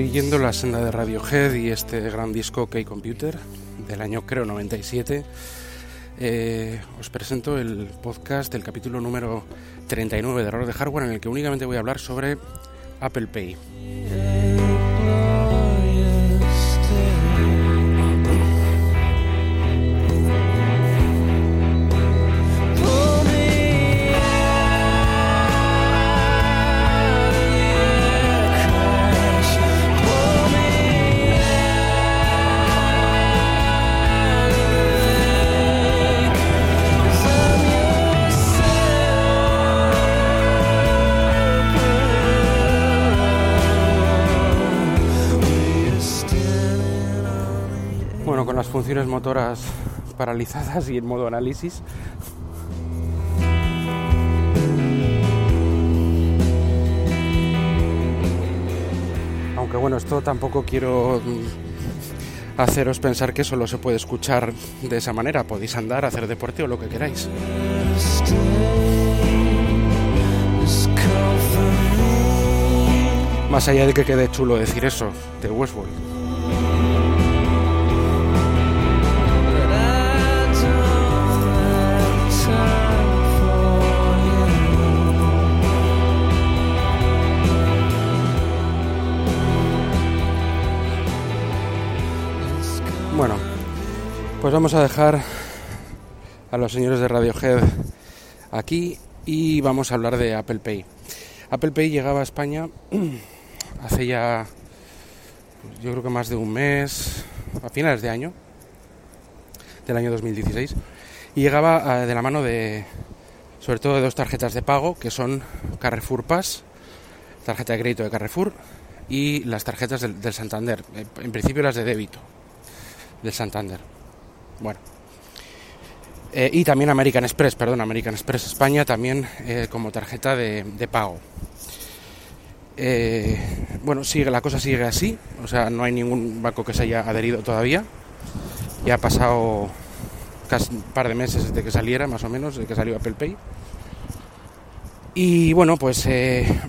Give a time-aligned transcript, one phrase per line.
[0.00, 3.38] Siguiendo la senda de Radiohead y este gran disco K-Computer
[3.86, 5.24] del año creo 97,
[6.20, 9.44] eh, os presento el podcast del capítulo número
[9.88, 12.36] 39 de Error de Hardware en el que únicamente voy a hablar sobre
[13.00, 13.56] Apple Pay.
[48.80, 49.60] Funciones motoras
[50.16, 51.82] paralizadas y en modo análisis.
[59.54, 65.12] Aunque bueno, esto tampoco quiero mm, haceros pensar que solo se puede escuchar de esa
[65.12, 65.44] manera.
[65.44, 67.28] Podéis andar, hacer deporte o lo que queráis.
[73.50, 75.10] Más allá de que quede chulo decir eso
[75.42, 76.09] de Westworld.
[94.40, 95.20] Pues vamos a dejar
[96.50, 97.62] a los señores de Radiohead
[98.50, 98.96] aquí
[99.26, 100.86] y vamos a hablar de Apple Pay.
[101.50, 102.68] Apple Pay llegaba a España
[103.84, 104.46] hace ya,
[105.82, 107.22] yo creo que más de un mes,
[107.62, 108.32] a finales de año,
[109.86, 110.74] del año 2016,
[111.34, 112.86] y llegaba eh, de la mano de,
[113.58, 115.42] sobre todo de dos tarjetas de pago, que son
[115.80, 116.62] Carrefour Pass,
[117.44, 118.54] tarjeta de crédito de Carrefour,
[119.06, 120.82] y las tarjetas del, del Santander,
[121.22, 122.20] en principio las de débito
[123.22, 123.99] del Santander.
[124.60, 124.78] Bueno.
[126.32, 131.18] Eh, y también American Express, perdón, American Express España también eh, como tarjeta de, pago.
[132.76, 133.36] Eh,
[133.82, 137.00] bueno, sigue, la cosa sigue así, o sea, no hay ningún banco que se haya
[137.00, 137.84] adherido todavía.
[138.86, 139.68] Ya ha pasado
[140.48, 143.14] casi un par de meses desde que saliera, más o menos, desde que salió Apple
[143.18, 143.36] Pay.
[145.14, 146.08] Y bueno, pues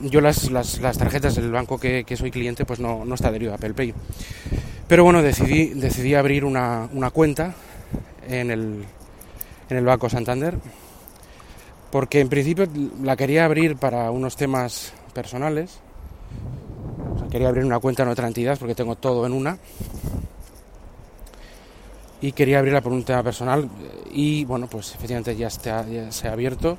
[0.02, 3.28] yo las, las, las, tarjetas del banco que, que, soy cliente, pues no, no está
[3.28, 3.94] adherido a Apple Pay.
[4.88, 7.54] Pero bueno, decidí, decidí abrir una, una cuenta
[8.28, 8.86] en el,
[9.70, 10.58] en el Banco Santander,
[11.92, 12.68] porque en principio
[13.02, 15.80] la quería abrir para unos temas personales.
[17.30, 19.58] Quería abrir una cuenta en otra entidad porque tengo todo en una.
[22.22, 23.70] Y quería abrirla por un tema personal
[24.12, 26.78] y bueno, pues efectivamente ya se ha abierto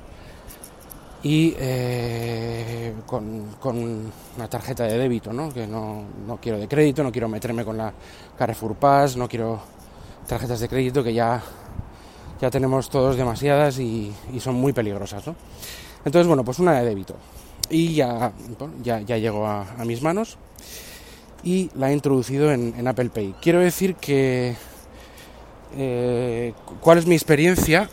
[1.23, 5.51] y eh, con, con, una tarjeta de débito, ¿no?
[5.53, 7.93] que no, no, quiero de crédito, no quiero meterme con la
[8.37, 9.61] Carrefour Pass, no quiero
[10.27, 11.41] tarjetas de crédito que ya,
[12.41, 15.25] ya tenemos todos demasiadas y, son muy peligrosas.
[15.27, 15.35] ¿no?
[16.05, 17.15] Entonces, bueno, pues una de débito.
[17.69, 18.33] Y ya,
[18.83, 20.37] ya, ya, llegó a, mis manos
[21.43, 23.35] y la he introducido en, en Apple Pay.
[23.41, 24.55] Quiero decir que...
[25.75, 27.89] Eh, ¿Cuál es mi experiencia?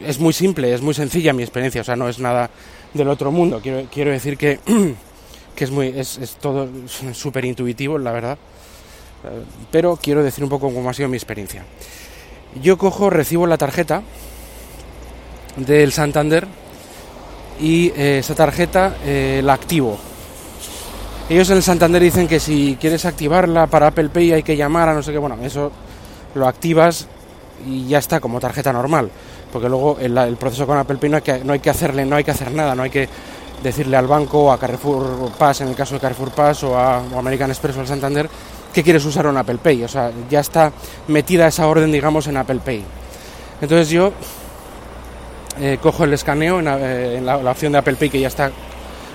[0.00, 2.50] es muy simple, es muy sencilla mi experiencia, o sea, no es nada
[2.92, 3.60] del otro mundo.
[3.62, 4.58] Quiero, quiero decir que,
[5.56, 6.68] que es, muy, es, es todo
[7.12, 8.38] súper intuitivo, la verdad.
[9.70, 11.64] Pero quiero decir un poco cómo ha sido mi experiencia.
[12.62, 14.02] Yo cojo, recibo la tarjeta
[15.56, 16.46] del Santander
[17.60, 19.98] y eh, esa tarjeta eh, la activo.
[21.28, 24.88] Ellos en el Santander dicen que si quieres activarla para Apple Pay hay que llamar
[24.88, 25.18] a no sé qué.
[25.18, 25.72] Bueno, eso
[26.34, 27.06] lo activas
[27.66, 29.10] y ya está como tarjeta normal
[29.54, 32.16] porque luego el, proceso con Apple Pay no hay, que, no hay que hacerle, no
[32.16, 33.08] hay que hacer nada, no hay que
[33.62, 36.96] decirle al banco o a Carrefour Pass, en el caso de Carrefour Pass o a
[36.96, 38.28] American Express o al Santander,
[38.74, 40.72] que quieres usar un Apple Pay, o sea, ya está
[41.06, 42.84] metida esa orden, digamos, en Apple Pay.
[43.60, 44.12] Entonces yo
[45.60, 48.50] eh, cojo el escaneo en, eh, la, opción de Apple Pay que ya está,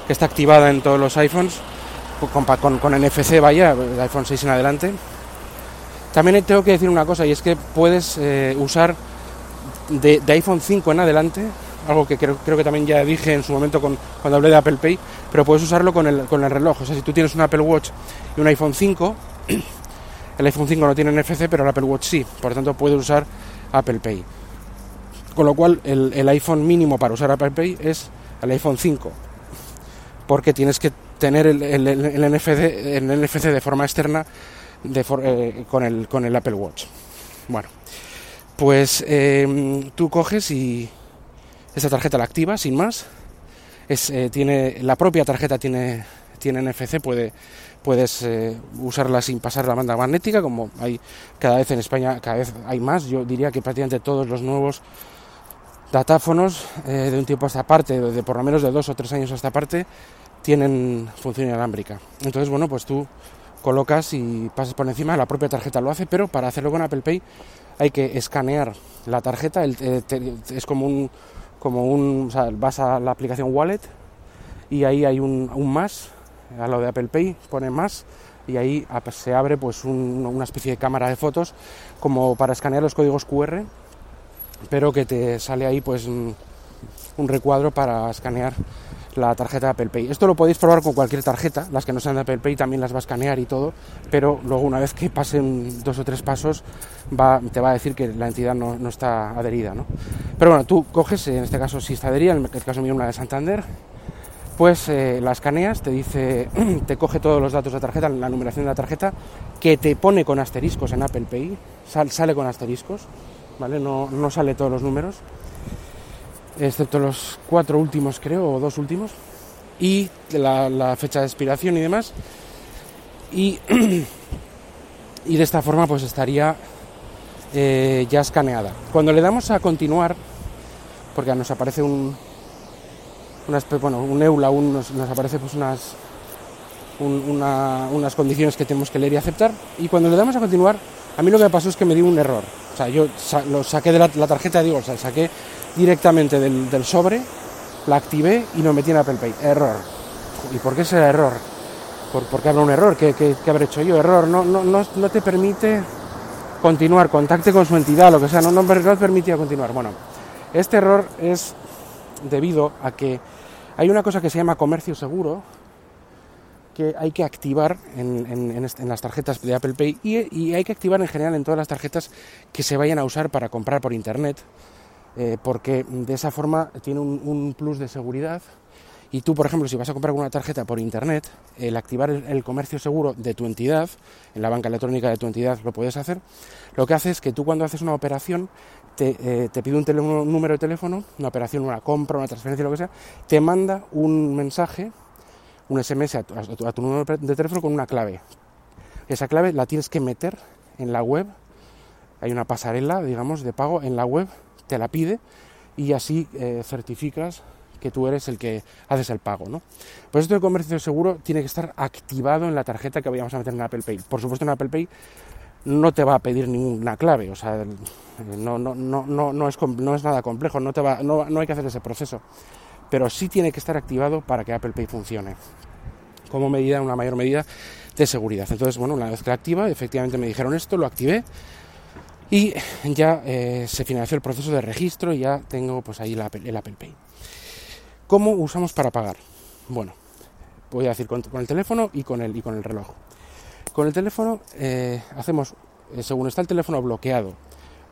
[0.07, 1.55] que está activada en todos los iPhones,
[2.31, 4.91] con, con, con NFC, vaya, el iPhone 6 en adelante.
[6.13, 8.95] También tengo que decir una cosa, y es que puedes eh, usar
[9.89, 11.41] de, de, iPhone 5 en adelante,
[11.87, 14.55] algo que creo, creo, que también ya dije en su momento con, cuando hablé de
[14.55, 14.97] Apple Pay,
[15.31, 16.81] pero puedes usarlo con el, con el reloj.
[16.81, 17.89] O sea, si tú tienes un Apple Watch
[18.37, 19.15] y un iPhone 5,
[19.49, 22.97] el iPhone 5 no tiene NFC, pero el Apple Watch sí, por lo tanto puedes
[22.97, 23.25] usar
[23.71, 24.23] Apple Pay.
[25.35, 28.09] Con lo cual, el, el iPhone mínimo para usar Apple Pay es
[28.41, 29.11] el iPhone 5.
[30.27, 34.25] porque tienes que tener el, el, NFC, el NFC de forma externa
[34.83, 36.85] eh, con, el, con el Apple Watch.
[37.47, 37.67] Bueno,
[38.55, 40.87] pues em, tú coges y
[41.75, 43.07] esa tarjeta la activas sin más.
[43.87, 46.05] Es, eh, tiene, la propia tarjeta tiene,
[46.37, 47.33] tiene NFC, puede,
[47.83, 50.99] puedes eh, usarla sin pasar la banda magnética, como hay
[51.39, 53.05] cada vez en España, cada vez hay más.
[53.05, 54.81] Yo diría que prácticamente todos los nuevos
[55.91, 59.11] datáfonos de un tiempo a esta parte, de por lo menos de dos o tres
[59.11, 59.87] años a esta parte,
[60.41, 61.99] tienen función inalámbrica.
[62.21, 63.07] Entonces, bueno, pues tú
[63.61, 67.01] colocas y pasas por encima, la propia tarjeta lo hace, pero para hacerlo con Apple
[67.01, 67.21] Pay
[67.77, 68.73] hay que escanear
[69.05, 70.01] la tarjeta, eh,
[70.49, 71.09] es como un,
[71.59, 73.81] como un, o sea, vas a la aplicación Wallet
[74.69, 76.09] y ahí hay un, más,
[76.57, 78.05] a lo de Apple Pay pone más
[78.47, 81.53] y ahí se abre pues una especie de cámara de fotos
[81.99, 83.63] como para escanear los códigos QR,
[84.69, 86.35] pero que te sale ahí pues un
[87.27, 88.53] recuadro para escanear
[89.15, 90.11] la tarjeta de Apple Pay.
[90.11, 92.81] Esto lo podéis probar con cualquier tarjeta, las que no sean de Apple Pay también
[92.81, 93.73] las va a escanear y todo,
[94.09, 96.63] pero luego una vez que pasen dos o tres pasos
[97.17, 99.73] va, te va a decir que la entidad no, está adherida.
[99.73, 99.85] ¿no?
[100.37, 103.07] Pero bueno, tú coges, en este caso si está adherida, en el caso mío una
[103.07, 103.63] de Santander,
[104.59, 106.49] pues eh, la escaneas, te dice,
[106.85, 109.13] te coge todos los datos de la tarjeta, la numeración de la tarjeta,
[109.57, 111.57] que te pone con asteriscos en Apple Pay,
[112.09, 113.03] sale con asteriscos,
[113.57, 113.79] ¿vale?
[113.79, 115.15] No, no sale todos los números
[116.59, 119.11] excepto los cuatro últimos creo, o dos últimos,
[119.79, 122.11] y la, fecha de expiración y demás.
[123.31, 123.59] Y,
[125.25, 126.53] y de esta forma pues estaría
[127.53, 128.73] eh, ya escaneada.
[128.91, 130.17] Cuando le damos a continuar,
[131.15, 132.13] porque nos aparece un,
[133.81, 135.95] bueno, un EULA, nos, aparece pues unas,
[136.99, 140.77] unas condiciones que tenemos que leer y aceptar, y cuando le damos a continuar,
[141.17, 142.43] a mí lo que me pasó es que me dio un error.
[142.73, 143.07] O sea, yo
[143.51, 145.29] lo saqué de la, tarjeta, digo, o sea, saqué
[145.75, 147.21] directamente del, sobre,
[147.87, 149.33] la activé y no metí en Apple Pay.
[149.41, 149.75] Error.
[150.53, 151.33] ¿Y por qué será error?
[152.13, 152.95] ¿Por, qué habrá un error?
[152.95, 153.97] ¿Qué, qué, habré hecho yo?
[153.97, 154.27] Error.
[154.27, 155.83] No, no, no, no, te permite
[156.61, 157.09] continuar.
[157.09, 158.41] Contacte con su entidad, lo que sea.
[158.41, 159.73] No, no, no permitía continuar.
[159.73, 159.89] Bueno,
[160.53, 161.53] este error es
[162.29, 163.19] debido a que
[163.79, 165.41] hay una cosa que se llama comercio seguro,
[166.75, 171.07] que hay que activar en, las tarjetas de Apple Pay y, hay que activar en
[171.07, 172.11] general en todas las tarjetas
[172.51, 174.35] que se vayan a usar para comprar por Internet,
[175.15, 178.41] eh, porque de esa forma tiene un, plus de seguridad.
[179.11, 182.43] Y tú, por ejemplo, si vas a comprar una tarjeta por Internet, el activar el,
[182.43, 183.89] comercio seguro de tu entidad,
[184.35, 186.19] en la banca electrónica de tu entidad lo puedes hacer,
[186.75, 188.49] lo que hace es que tú cuando haces una operación
[188.99, 189.85] te, eh, pide un,
[190.29, 192.89] número de teléfono, una operación, una compra, una transferencia, lo que sea,
[193.27, 194.91] te manda un mensaje
[195.69, 198.19] un SMS a tu, número de teléfono con una clave.
[199.07, 200.37] Esa clave la tienes que meter
[200.79, 201.27] en la web.
[202.19, 204.27] Hay una pasarela, digamos, de pago en la web,
[204.67, 205.19] te la pide
[205.77, 207.43] y así eh, certificas
[207.79, 209.61] que tú eres el que haces el pago, ¿no?
[210.11, 213.37] Pues esto de comercio seguro tiene que estar activado en la tarjeta que vayamos a
[213.37, 213.99] meter en Apple Pay.
[214.09, 214.89] Por supuesto en Apple Pay
[215.65, 217.65] no te va a pedir ninguna clave, o sea,
[218.37, 221.47] no, no, no, no, es, no es nada complejo, no, te va, no, no hay
[221.47, 222.21] que hacer ese proceso
[222.89, 225.35] pero sí tiene que estar activado para que Apple Pay funcione
[226.31, 227.45] como medida, una mayor medida
[227.95, 228.47] de seguridad.
[228.51, 231.23] Entonces, bueno, una vez que activa, efectivamente me dijeron esto, lo activé
[232.29, 236.21] y ya eh, se finalizó el proceso de registro y ya tengo pues ahí el
[236.57, 236.93] Apple Pay.
[238.07, 239.17] ¿Cómo usamos para pagar?
[239.67, 239.93] Bueno,
[240.71, 242.87] voy a decir con, el teléfono y con el, y con el reloj.
[243.79, 245.53] Con el teléfono eh, hacemos,
[245.95, 247.31] eh, según está el teléfono bloqueado,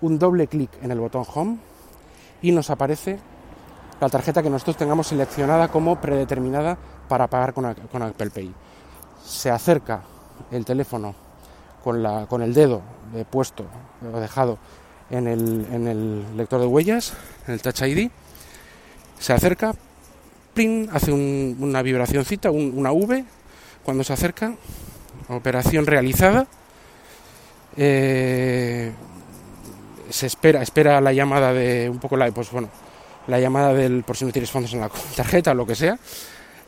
[0.01, 1.59] un doble clic en el botón Home
[2.41, 3.17] y nos aparece
[4.01, 6.77] la tarjeta que nosotros tengamos seleccionada como predeterminada
[7.07, 8.53] para pagar con, Apple Pay.
[9.23, 10.01] Se acerca
[10.51, 11.15] el teléfono
[11.85, 12.81] con, la, con el dedo
[13.31, 13.63] puesto
[14.13, 14.57] o dejado
[15.09, 17.13] en el, en el, lector de huellas,
[17.47, 18.11] en el Touch ID,
[19.19, 19.73] se acerca,
[20.53, 23.23] ping, hace una vibracióncita, una V,
[23.85, 24.53] cuando se acerca,
[25.29, 26.47] operación realizada,
[27.75, 28.91] eh,
[30.09, 32.69] se espera, espera la llamada de un poco la, pues bueno,
[33.27, 35.97] la llamada del por si no tienes fondos en la tarjeta o lo que sea.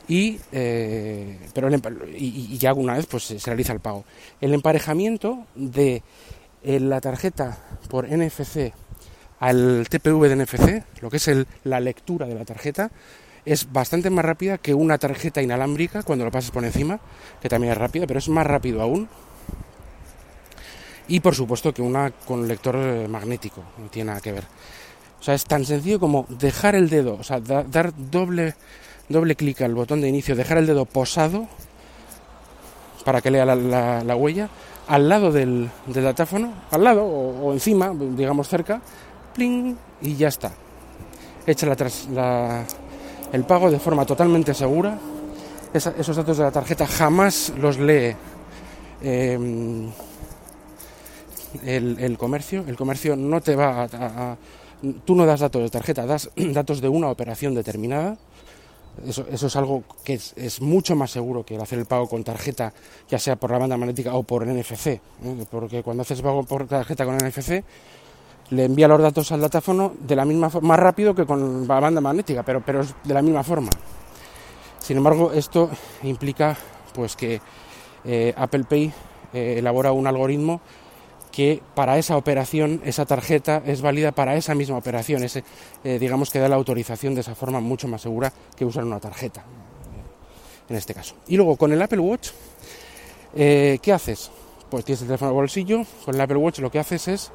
[0.08, 1.68] Y eh, pero
[2.16, 4.04] y, ya alguna vez pues se realiza el pago.
[4.40, 6.02] El emparejamiento de
[6.64, 8.72] eh, la tarjeta por NFC
[9.38, 12.90] al TPV de NFC lo que es el, la lectura de la tarjeta
[13.44, 17.00] es bastante más rápida que una tarjeta inalámbrica cuando lo pasas por encima
[17.40, 19.08] que también es rápida pero es más rápido aún
[21.08, 24.44] y por supuesto que una con lector eh, magnético no tiene nada que ver
[25.20, 28.54] o sea, es tan sencillo como dejar el dedo, o sea, dar doble,
[29.08, 31.46] doble clic al botón de inicio, dejar el dedo posado
[33.04, 34.48] para que lea la, huella,
[34.88, 38.80] al lado del, datáfono, al lado o, encima, digamos cerca,
[39.34, 40.52] pling, y ya está.
[41.46, 42.64] Echa la,
[43.32, 44.98] el pago de forma totalmente segura
[45.72, 48.16] esos datos de la tarjeta jamás los lee
[49.02, 49.88] em,
[51.64, 52.64] el, comercio.
[52.66, 54.36] El comercio no te va a,
[55.04, 58.16] Tú no das datos de tarjeta, das datos de una operación determinada.
[59.06, 62.72] Eso, es algo que es, mucho más seguro que el hacer el pago con tarjeta,
[63.08, 64.86] ya sea por la banda magnética o por NFC.
[64.86, 65.00] ¿eh?
[65.50, 67.62] Porque cuando haces pago por tarjeta con NFC,
[68.50, 72.00] le envía los datos al datáfono de la misma más rápido que con la banda
[72.00, 73.70] magnética, pero, pero de la misma forma.
[74.80, 75.70] Sin embargo, esto
[76.02, 76.56] implica
[76.92, 77.40] pues que
[78.04, 78.92] eh, Apple Pay
[79.32, 80.60] eh, elabora un algoritmo
[81.30, 85.22] que para esa operación, esa tarjeta es válida para esa misma operación.
[85.22, 85.44] Ese,
[85.84, 88.98] eh, digamos que da la autorización de esa forma mucho más segura que usar una
[88.98, 89.44] tarjeta,
[90.68, 91.14] en este caso.
[91.28, 92.30] Y luego con el Apple Watch,
[93.32, 94.28] ¿qué haces?
[94.68, 97.32] Pues tienes el teléfono bolsillo, con el Apple Watch lo que haces es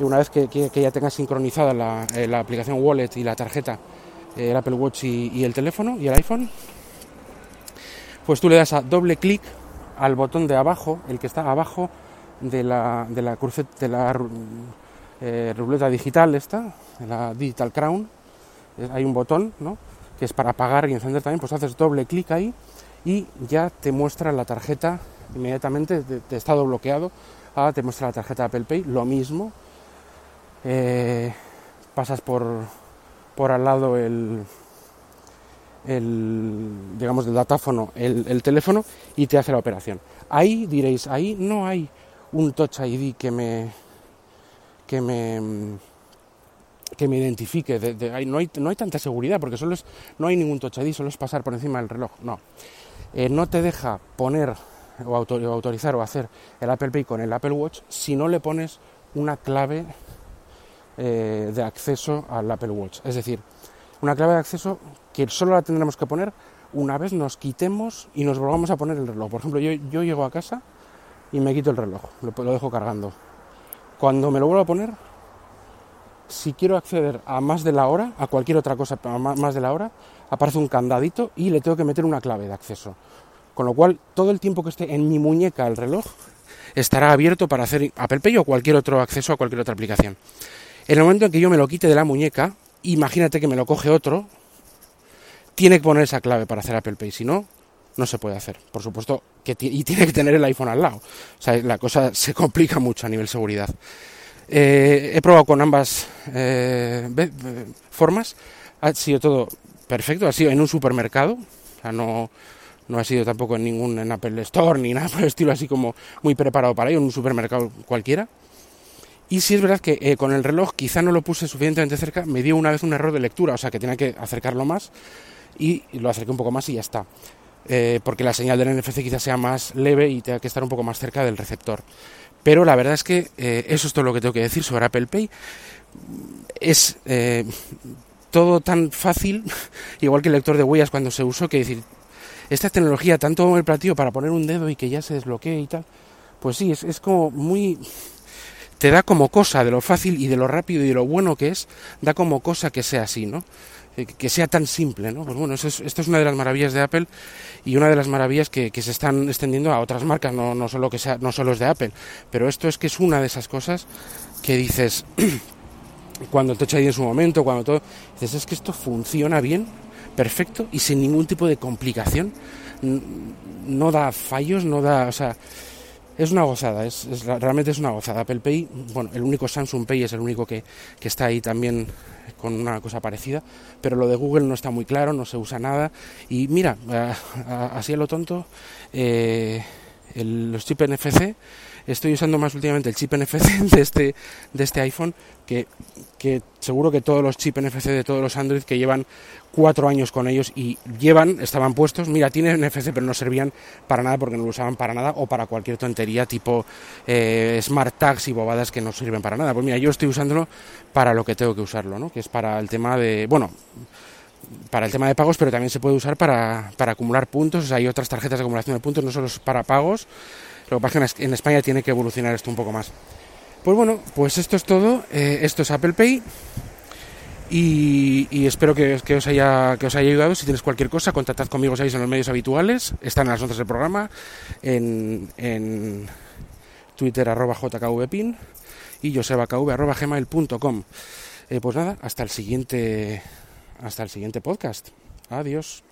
[0.00, 3.78] una vez que, ya tengas sincronizada eh, la, aplicación Wallet y la tarjeta,
[4.36, 6.48] eh, el Apple Watch y, el teléfono y el iPhone,
[8.26, 9.42] pues tú le das a doble clic
[9.98, 11.90] al botón de abajo, el que está abajo
[12.40, 13.38] de la, de la,
[13.80, 14.20] de la
[15.20, 18.08] eh, ruleta digital esta, de la Digital Crown,
[18.92, 19.78] hay un botón, ¿no?
[20.18, 22.52] que es para apagar y encender también, pues haces doble clic ahí
[23.04, 25.00] y ya te muestra la tarjeta
[25.34, 27.10] inmediatamente de, estado bloqueado,
[27.54, 29.52] ahora te muestra la tarjeta Apple Pay, lo mismo,
[30.64, 31.32] eh,
[31.94, 32.44] pasas por,
[33.34, 34.44] por al lado el,
[35.86, 38.84] el digamos del datáfono el, teléfono
[39.16, 40.00] y te hace la operación.
[40.28, 41.88] Ahí diréis ahí no hay
[42.32, 43.70] un touch ID que me
[44.86, 45.78] que me
[46.96, 49.84] que me identifique de, no, hay, no hay tanta seguridad porque solo es
[50.18, 52.38] no hay ningún touch ID solo es pasar por encima del reloj no.
[53.12, 54.54] Eh, no te deja poner
[55.04, 56.28] o autorizar o hacer
[56.60, 58.78] el Apple Pay con el Apple Watch si no le pones
[59.14, 59.84] una clave
[60.96, 63.00] eh, de acceso al Apple Watch.
[63.04, 63.40] Es decir,
[64.00, 64.78] una clave de acceso
[65.12, 66.32] que solo la tendremos que poner
[66.74, 69.30] una vez nos quitemos y nos volvamos a poner el reloj.
[69.30, 70.62] Por ejemplo, yo, llego a casa
[71.32, 73.12] y me quito el reloj, lo, dejo cargando.
[73.98, 74.90] Cuando me lo vuelvo a poner,
[76.28, 79.72] si quiero acceder a más de la hora, a cualquier otra cosa más de la
[79.72, 79.90] hora,
[80.30, 82.96] aparece un candadito y le tengo que meter una clave de acceso.
[83.54, 86.04] Con lo cual, todo el tiempo que esté en mi muñeca el reloj
[86.74, 90.16] estará abierto para hacer Apple Pay o cualquier otro acceso a cualquier otra aplicación.
[90.86, 93.56] En el momento en que yo me lo quite de la muñeca, imagínate que me
[93.56, 94.28] lo coge otro,
[95.54, 97.46] tiene que poner esa clave para hacer Apple Pay, si no,
[97.96, 98.58] no se puede hacer.
[98.70, 100.96] Por supuesto, que y tiene que tener el iPhone al lado.
[100.96, 103.68] O sea, la cosa se complica mucho a nivel seguridad.
[104.48, 107.08] Eh, he probado con ambas eh,
[107.90, 108.36] formas,
[108.82, 109.48] ha sido todo
[109.86, 112.30] perfecto, ha sido en un supermercado, o sea, no,
[112.88, 115.94] no ha sido tampoco en ningún Apple Store ni nada por el estilo así como
[116.22, 118.28] muy preparado para ello, en un supermercado cualquiera.
[119.28, 122.26] Y si es verdad que eh, con el reloj quizá no lo puse suficientemente cerca,
[122.26, 124.92] me dio una vez un error de lectura, o sea que tenía que acercarlo más
[125.58, 127.06] y lo acerqué un poco más y ya está.
[127.66, 130.68] Eh, porque la señal del NFC quizás sea más leve y tenga que estar un
[130.68, 131.82] poco más cerca del receptor.
[132.42, 134.84] Pero la verdad es que eh, eso es todo lo que tengo que decir sobre
[134.84, 135.30] Apple Pay.
[136.60, 136.98] Es
[138.30, 139.44] todo tan fácil,
[140.00, 141.82] igual que el lector de huellas cuando se usó, que decir,
[142.50, 145.66] esta tecnología, tanto el platillo para poner un dedo y que ya se desbloquee y
[145.66, 145.84] tal,
[146.40, 147.78] pues sí, es, es como muy
[148.78, 151.36] te da como cosa de lo fácil y de lo rápido y de lo bueno
[151.36, 151.68] que es,
[152.00, 153.44] da como cosa que sea así, ¿no?
[153.96, 155.24] Eh, que sea tan simple, ¿no?
[155.24, 157.06] Pues bueno, esto es, una de las maravillas de Apple
[157.64, 160.90] y una de las maravillas que, se están extendiendo a otras marcas, no, no, solo
[160.90, 161.92] que sea, no solo es de Apple,
[162.30, 163.86] pero esto es que es una de esas cosas
[164.42, 165.04] que dices,
[166.30, 167.82] cuando te ahí en su momento, cuando todo,
[168.14, 169.66] dices, es que esto funciona bien,
[170.16, 172.32] perfecto y sin ningún tipo de complicación,
[172.82, 175.36] no da fallos, no da, o sea,
[176.16, 178.20] es una gozada, es, realmente es una gozada.
[178.20, 180.62] Apple Pay, bueno, el único Samsung Pay es el único que,
[181.00, 181.86] está ahí también
[182.40, 183.42] con una cosa parecida,
[183.80, 185.90] pero lo de Google no está muy claro, no se usa nada.
[186.28, 186.76] Y mira,
[187.72, 188.46] así a lo tonto,
[188.92, 189.62] eh,
[190.14, 191.34] los chips NFC
[191.86, 194.14] estoy usando más últimamente el chip NFC de este,
[194.52, 195.14] de este iPhone
[195.46, 195.66] que,
[196.18, 199.06] que seguro que todos los chips NFC de todos los Android que llevan
[199.52, 203.52] cuatro años con ellos y llevan, estaban puestos, mira, tienen NFC pero no servían
[203.86, 206.64] para nada porque no lo usaban para nada o para cualquier tontería tipo
[207.06, 209.54] eh, smart tags y bobadas que no sirven para nada.
[209.54, 210.48] Pues mira, yo estoy usándolo
[210.92, 212.10] para lo que tengo que usarlo, ¿no?
[212.10, 213.50] Que es para el tema de, bueno,
[214.70, 217.70] para el tema de pagos, pero también se puede usar para, para acumular puntos.
[217.72, 220.06] hay otras tarjetas de acumulación de puntos, no solo para pagos.
[220.70, 222.90] Lo que pasa es que en España tiene que evolucionar esto un poco más.
[223.62, 225.04] Pues bueno, pues esto es todo.
[225.12, 226.22] Eh, esto es Apple Pay.
[227.50, 230.34] Y, espero que, os haya, que os haya ayudado.
[230.34, 232.94] Si tienes cualquier cosa, contactad conmigo en los medios habituales.
[233.00, 234.10] Están en las notas del programa,
[234.62, 236.06] en, en
[236.96, 238.36] Twitter arroba jkvpin
[239.02, 240.82] y josebakv arroba gmail.com.
[241.50, 243.22] Eh, pues nada, hasta el siguiente
[243.80, 244.88] hasta el siguiente podcast.
[245.30, 245.82] Adiós.